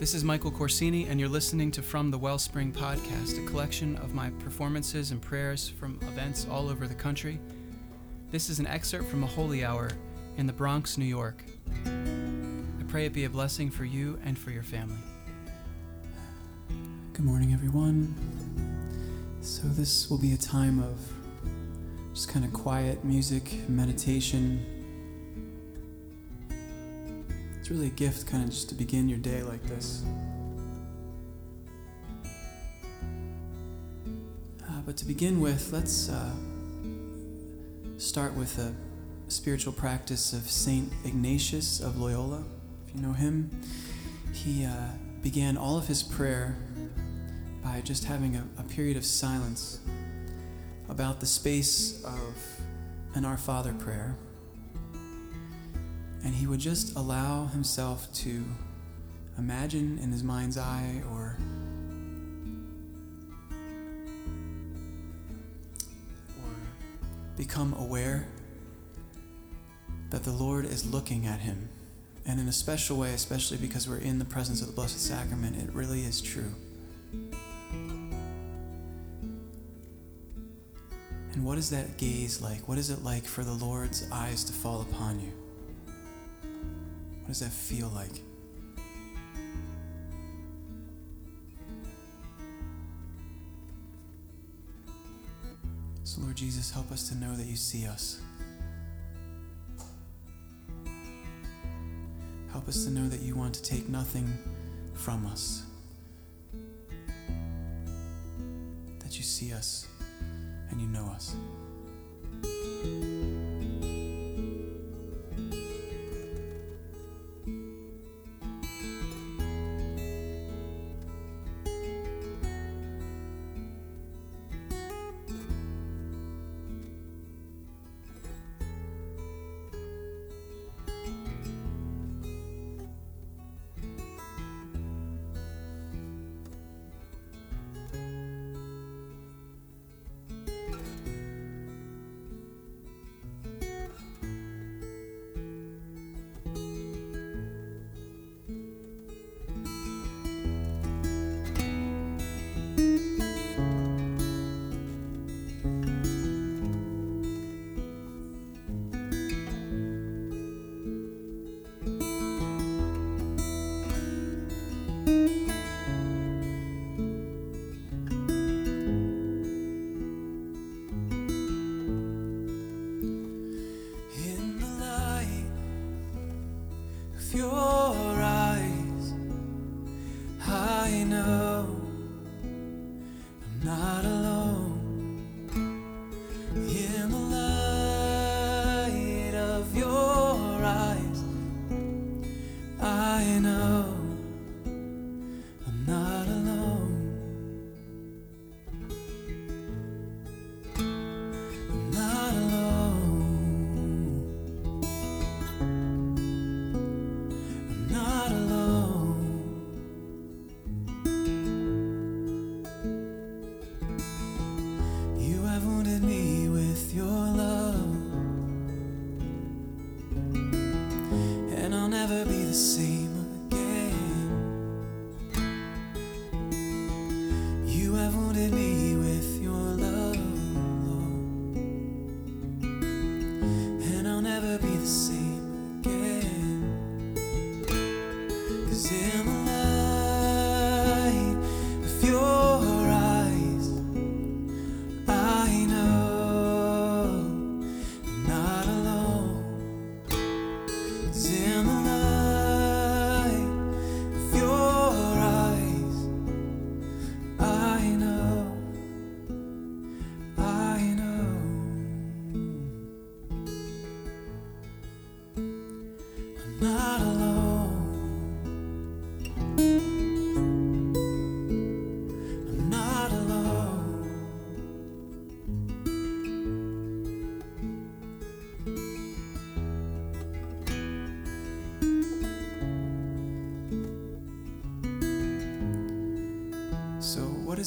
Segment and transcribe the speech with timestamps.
[0.00, 4.14] This is Michael Corsini, and you're listening to From the Wellspring podcast, a collection of
[4.14, 7.38] my performances and prayers from events all over the country.
[8.30, 9.90] This is an excerpt from a holy hour
[10.38, 11.44] in the Bronx, New York.
[11.84, 14.96] I pray it be a blessing for you and for your family.
[17.12, 18.14] Good morning, everyone.
[19.42, 20.98] So, this will be a time of
[22.14, 24.79] just kind of quiet music, meditation.
[27.70, 30.02] It's really a gift, kind of just to begin your day like this.
[34.68, 36.32] Uh, but to begin with, let's uh,
[37.96, 38.74] start with a
[39.30, 42.42] spiritual practice of Saint Ignatius of Loyola.
[42.88, 43.62] If you know him,
[44.32, 44.72] he uh,
[45.22, 46.56] began all of his prayer
[47.62, 49.78] by just having a, a period of silence
[50.88, 52.36] about the space of
[53.14, 54.16] an Our Father prayer.
[56.22, 58.44] And he would just allow himself to
[59.38, 61.36] imagine in his mind's eye or
[67.36, 68.26] become aware
[70.10, 71.70] that the Lord is looking at him.
[72.26, 75.56] And in a special way, especially because we're in the presence of the Blessed Sacrament,
[75.56, 76.54] it really is true.
[81.32, 82.68] And what is that gaze like?
[82.68, 85.39] What is it like for the Lord's eyes to fall upon you?
[87.30, 88.10] What does that feel like?
[96.02, 98.20] So, Lord Jesus, help us to know that you see us.
[102.50, 104.36] Help us to know that you want to take nothing
[104.94, 105.62] from us,
[108.98, 109.86] that you see us
[110.68, 111.36] and you know us.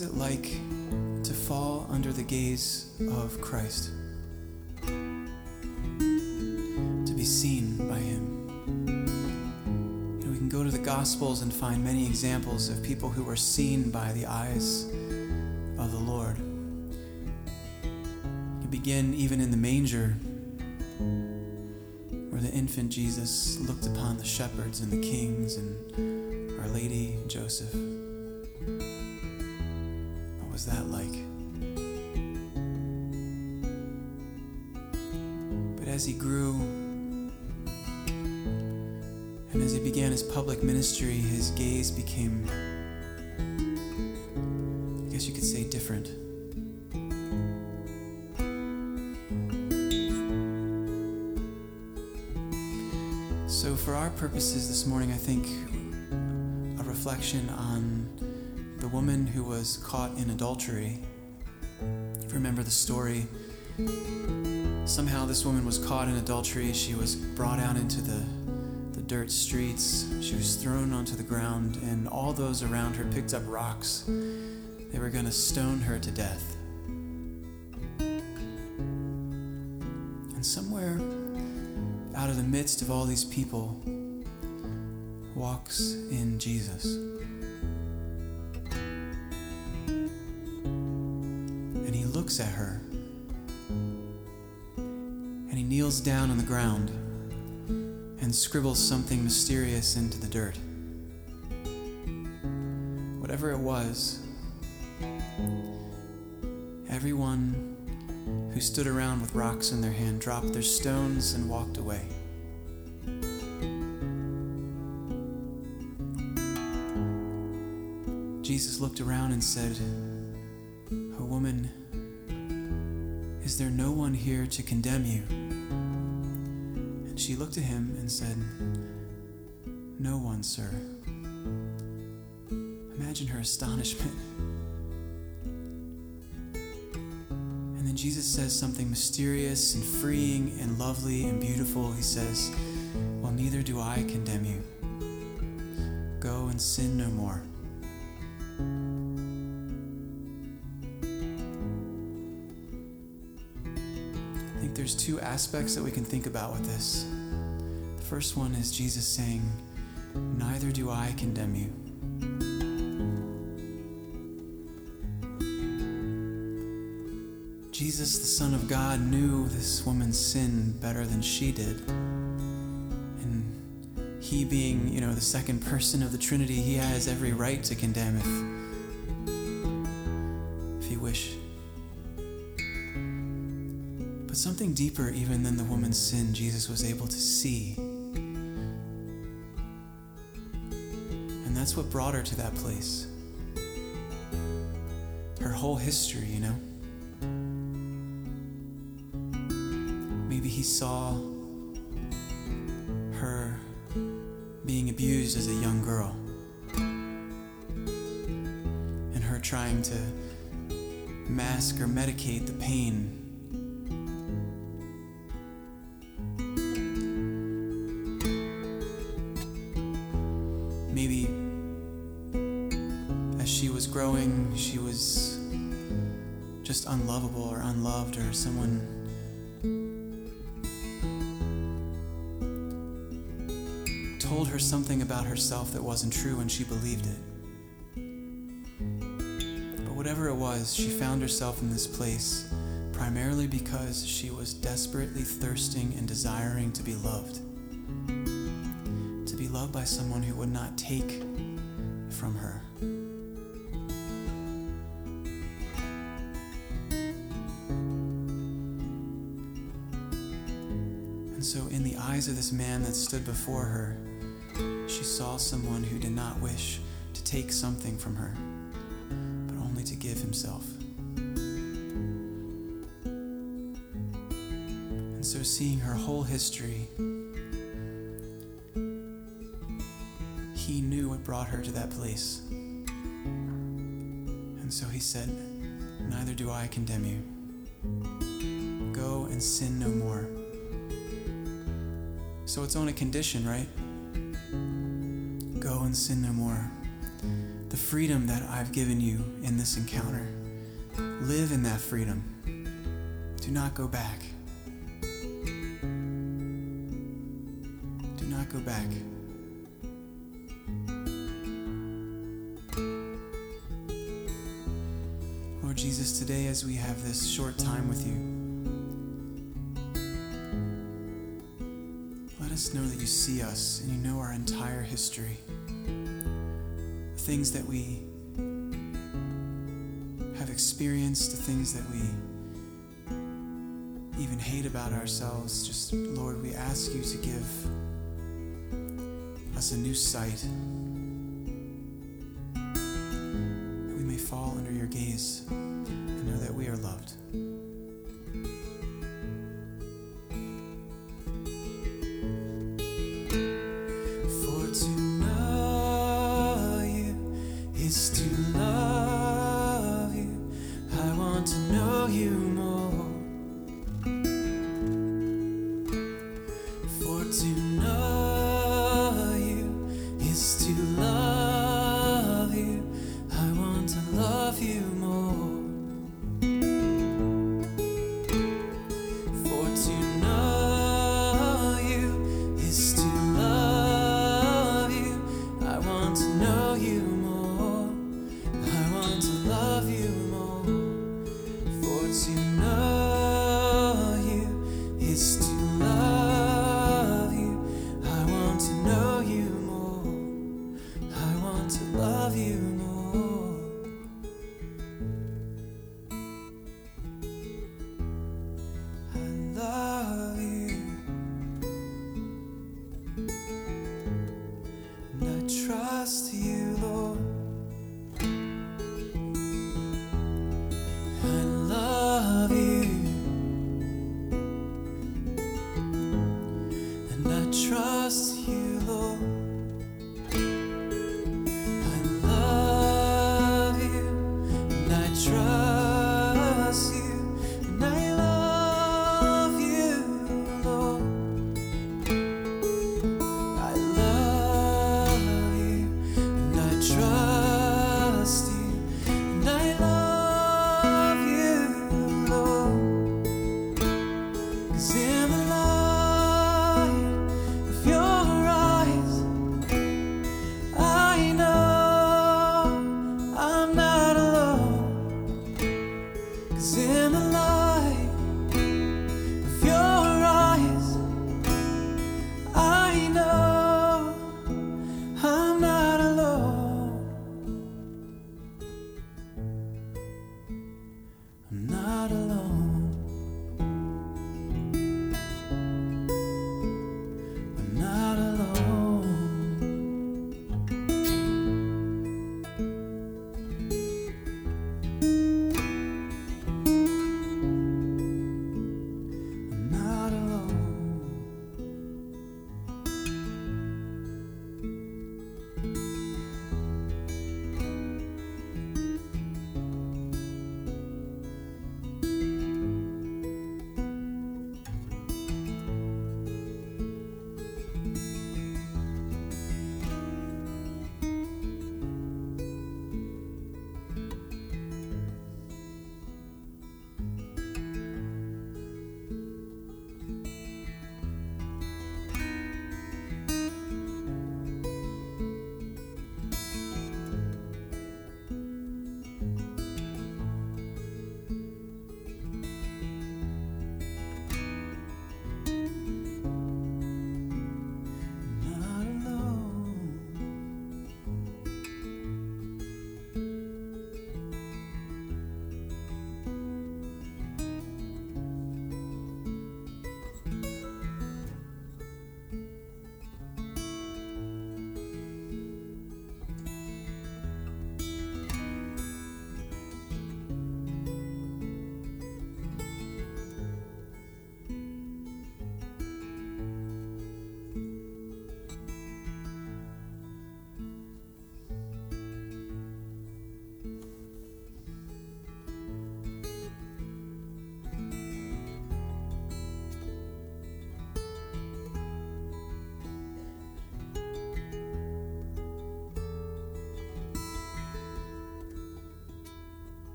[0.00, 0.52] Is it like
[1.24, 3.90] to fall under the gaze of Christ?
[4.86, 4.92] To
[7.16, 8.46] be seen by Him?
[10.20, 13.24] You know, we can go to the Gospels and find many examples of people who
[13.24, 14.84] were seen by the eyes
[15.80, 16.38] of the Lord.
[17.82, 20.14] You begin even in the manger,
[22.30, 27.74] where the infant Jesus looked upon the shepherds and the kings and Our Lady Joseph.
[30.58, 31.14] Was that like?
[35.78, 36.54] But as he grew,
[39.52, 42.44] and as he began his public ministry, his gaze became,
[45.06, 46.08] I guess you could say, different.
[53.48, 55.46] So, for our purposes this morning, I think
[56.80, 58.07] a reflection on
[58.88, 60.98] the woman who was caught in adultery.
[62.20, 63.26] If you remember the story,
[64.86, 66.72] somehow this woman was caught in adultery.
[66.72, 68.24] She was brought out into the
[69.02, 70.06] dirt streets.
[70.20, 74.04] She was thrown onto the ground, and all those around her picked up rocks.
[74.06, 76.56] They were going to stone her to death.
[80.34, 80.98] And somewhere
[82.14, 83.80] out of the midst of all these people
[85.34, 87.17] walks in Jesus.
[92.28, 92.82] Looks at her.
[94.76, 96.90] And he kneels down on the ground
[98.20, 100.58] and scribbles something mysterious into the dirt.
[103.18, 104.20] Whatever it was,
[106.90, 112.02] everyone who stood around with rocks in their hand dropped their stones and walked away.
[118.42, 119.78] Jesus looked around and said,
[123.58, 125.20] is there no one here to condemn you?
[127.08, 128.36] And she looked at him and said,
[129.98, 130.70] No one, sir.
[132.52, 134.14] Imagine her astonishment.
[136.54, 141.90] And then Jesus says something mysterious and freeing and lovely and beautiful.
[141.90, 142.52] He says,
[143.20, 144.62] Well, neither do I condemn you.
[146.20, 147.42] Go and sin no more.
[154.88, 157.04] There's two aspects that we can think about with this.
[157.98, 159.42] The first one is Jesus saying,
[160.14, 161.70] Neither do I condemn you.
[167.70, 171.86] Jesus, the Son of God, knew this woman's sin better than she did.
[171.86, 173.44] And
[174.22, 177.74] he being, you know, the second person of the Trinity, he has every right to
[177.74, 178.47] condemn if
[184.78, 187.74] deeper even than the woman's sin, Jesus was able to see.
[191.36, 193.08] And that's what brought her to that place.
[195.40, 196.54] Her whole history, you know.
[200.28, 201.14] Maybe he saw
[203.14, 203.58] her
[204.64, 206.14] being abused as a young girl.
[209.12, 209.98] And her trying to
[211.28, 213.27] mask or medicate the pain
[226.88, 228.80] unlovable or unloved, or someone
[234.18, 237.18] told her something about herself that wasn't true and she believed it.
[239.84, 242.52] But whatever it was, she found herself in this place
[242.92, 247.40] primarily because she was desperately thirsting and desiring to be loved
[249.28, 251.22] to be loved by someone who would not take
[252.08, 252.62] from her.
[262.28, 263.96] Of this man that stood before her,
[264.86, 266.80] she saw someone who did not wish
[267.14, 268.34] to take something from her,
[269.46, 270.66] but only to give himself.
[275.14, 276.88] And so, seeing her whole history,
[280.54, 282.42] he knew what brought her to that place.
[284.60, 285.30] And so he said,
[286.10, 287.22] Neither do I condemn you.
[288.92, 290.28] Go and sin no more.
[292.48, 293.68] So it's on a condition, right?
[295.60, 296.70] Go and sin no more.
[297.68, 300.26] The freedom that I've given you in this encounter,
[300.96, 302.24] live in that freedom.
[303.42, 304.22] Do not go back.
[308.16, 308.86] Do not go back.
[323.08, 325.38] see us and you know our entire history.
[325.86, 328.02] The things that we
[330.38, 332.02] have experienced, the things that we
[334.22, 337.46] even hate about ourselves, just Lord, we ask you to give
[339.56, 340.44] us a new sight
[342.54, 347.12] that we may fall under your gaze and know that we are loved.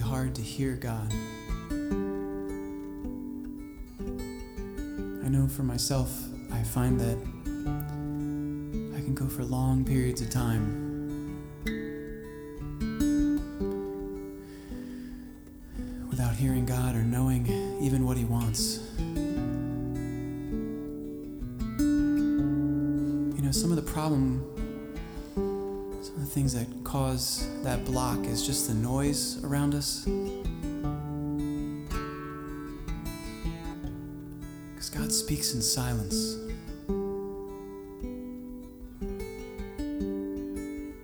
[0.00, 1.12] Hard to hear God.
[5.24, 6.12] I know for myself,
[6.52, 7.16] I find that
[8.96, 10.91] I can go for long periods of time
[28.42, 30.04] is just the noise around us.
[34.70, 36.36] Because God speaks in silence.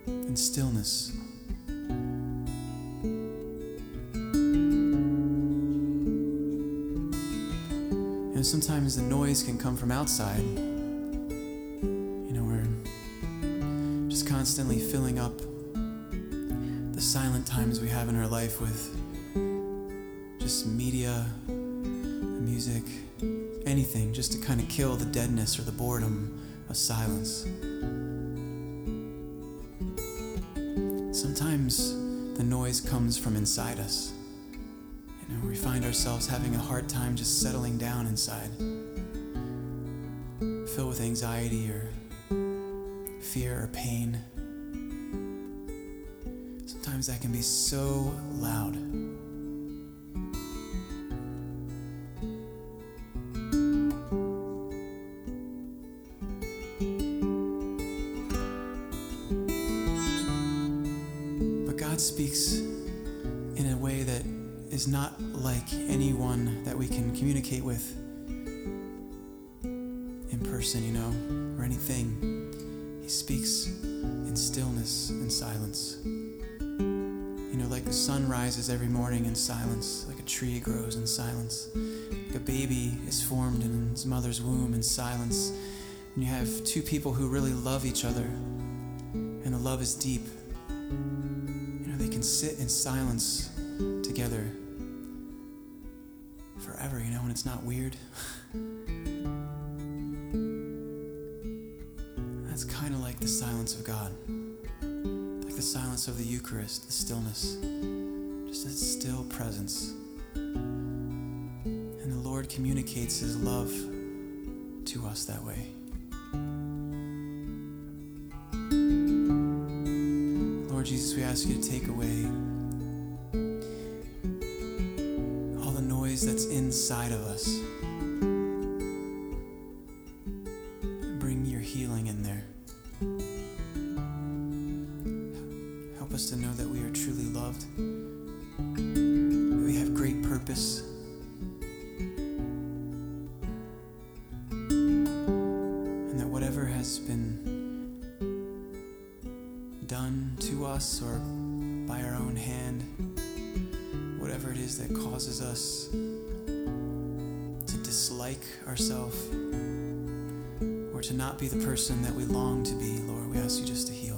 [0.05, 1.13] In stillness.
[8.27, 10.43] You know, sometimes the noise can come from outside.
[11.71, 12.67] You know, we're
[14.09, 15.48] just constantly filling up
[17.43, 18.93] the times we have in our life with
[20.39, 22.83] just media, music,
[23.65, 26.37] anything, just to kind of kill the deadness or the boredom
[26.69, 27.43] of silence.
[31.17, 31.93] Sometimes
[32.37, 34.11] the noise comes from inside us.
[35.29, 38.49] Know, we find ourselves having a hard time just settling down inside,
[40.75, 41.87] filled with anxiety or
[43.21, 44.19] fear or pain.
[46.99, 49.08] Sometimes that can be so loud.
[80.39, 85.51] Tree grows in silence, like a baby is formed in its mother's womb in silence.
[86.15, 90.25] And you have two people who really love each other, and the love is deep.
[90.69, 93.49] You know, they can sit in silence
[94.01, 94.49] together
[96.57, 97.97] forever, you know, and it's not weird.
[102.47, 104.13] That's kind of like the silence of God,
[105.43, 107.57] like the silence of the Eucharist, the stillness,
[108.47, 109.95] just that still presence.
[110.35, 113.71] And the Lord communicates His love
[114.85, 115.67] to us that way.
[120.71, 122.25] Lord Jesus, we ask you to take away
[146.79, 147.99] has been
[149.85, 151.19] done to us or
[151.85, 152.81] by our own hand,
[154.17, 159.27] whatever it is that causes us to dislike ourselves
[160.93, 163.65] or to not be the person that we long to be, Lord, we ask you
[163.65, 164.08] just to heal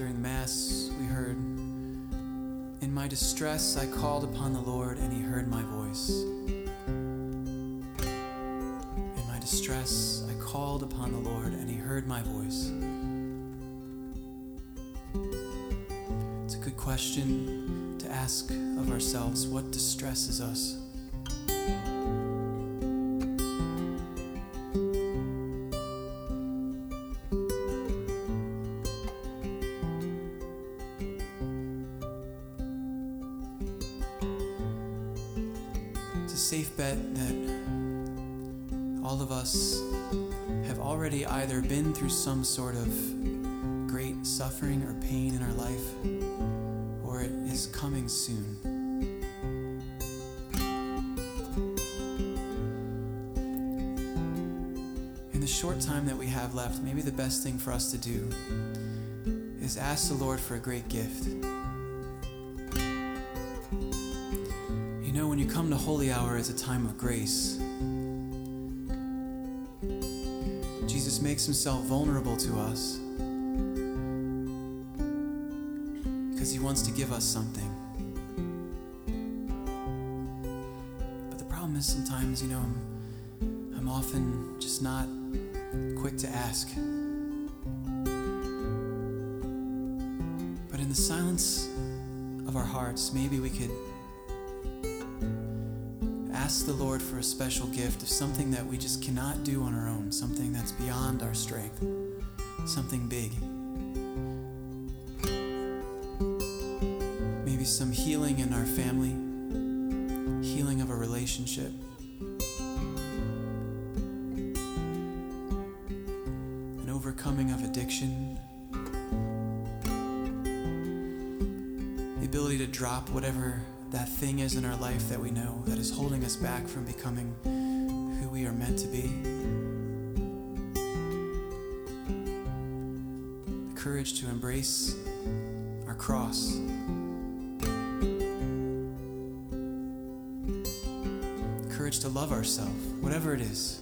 [0.00, 5.46] During Mass, we heard, In my distress I called upon the Lord, and He heard
[5.46, 6.08] my voice.
[6.88, 7.84] In
[9.28, 12.72] my distress I called upon the Lord, and He heard my voice.
[16.46, 20.78] It's a good question to ask of ourselves what distresses us.
[42.50, 42.88] Sort of
[43.86, 45.94] great suffering or pain in our life,
[47.04, 48.56] or it is coming soon.
[55.32, 57.98] In the short time that we have left, maybe the best thing for us to
[57.98, 58.28] do
[59.62, 61.28] is ask the Lord for a great gift.
[65.04, 67.60] You know, when you come to Holy Hour as a time of grace,
[71.22, 72.98] Makes himself vulnerable to us
[76.32, 77.70] because he wants to give us something.
[81.28, 85.06] But the problem is sometimes, you know, I'm, I'm often just not
[86.00, 86.68] quick to ask.
[90.70, 91.68] But in the silence
[92.48, 93.70] of our hearts, maybe we could
[96.50, 99.72] ask the Lord for a special gift of something that we just cannot do on
[99.72, 101.80] our own, something that's beyond our strength,
[102.66, 103.30] something big.
[107.44, 109.10] Maybe some healing in our family,
[110.44, 111.70] healing of a relationship.
[116.80, 118.40] An overcoming of addiction.
[122.18, 125.78] The ability to drop whatever that thing is in our life that we know that
[125.78, 127.34] is holding us back from becoming
[128.20, 129.10] who we are meant to be.
[133.68, 134.96] The courage to embrace
[135.88, 136.60] our cross.
[140.40, 143.80] The courage to love ourselves, whatever it is.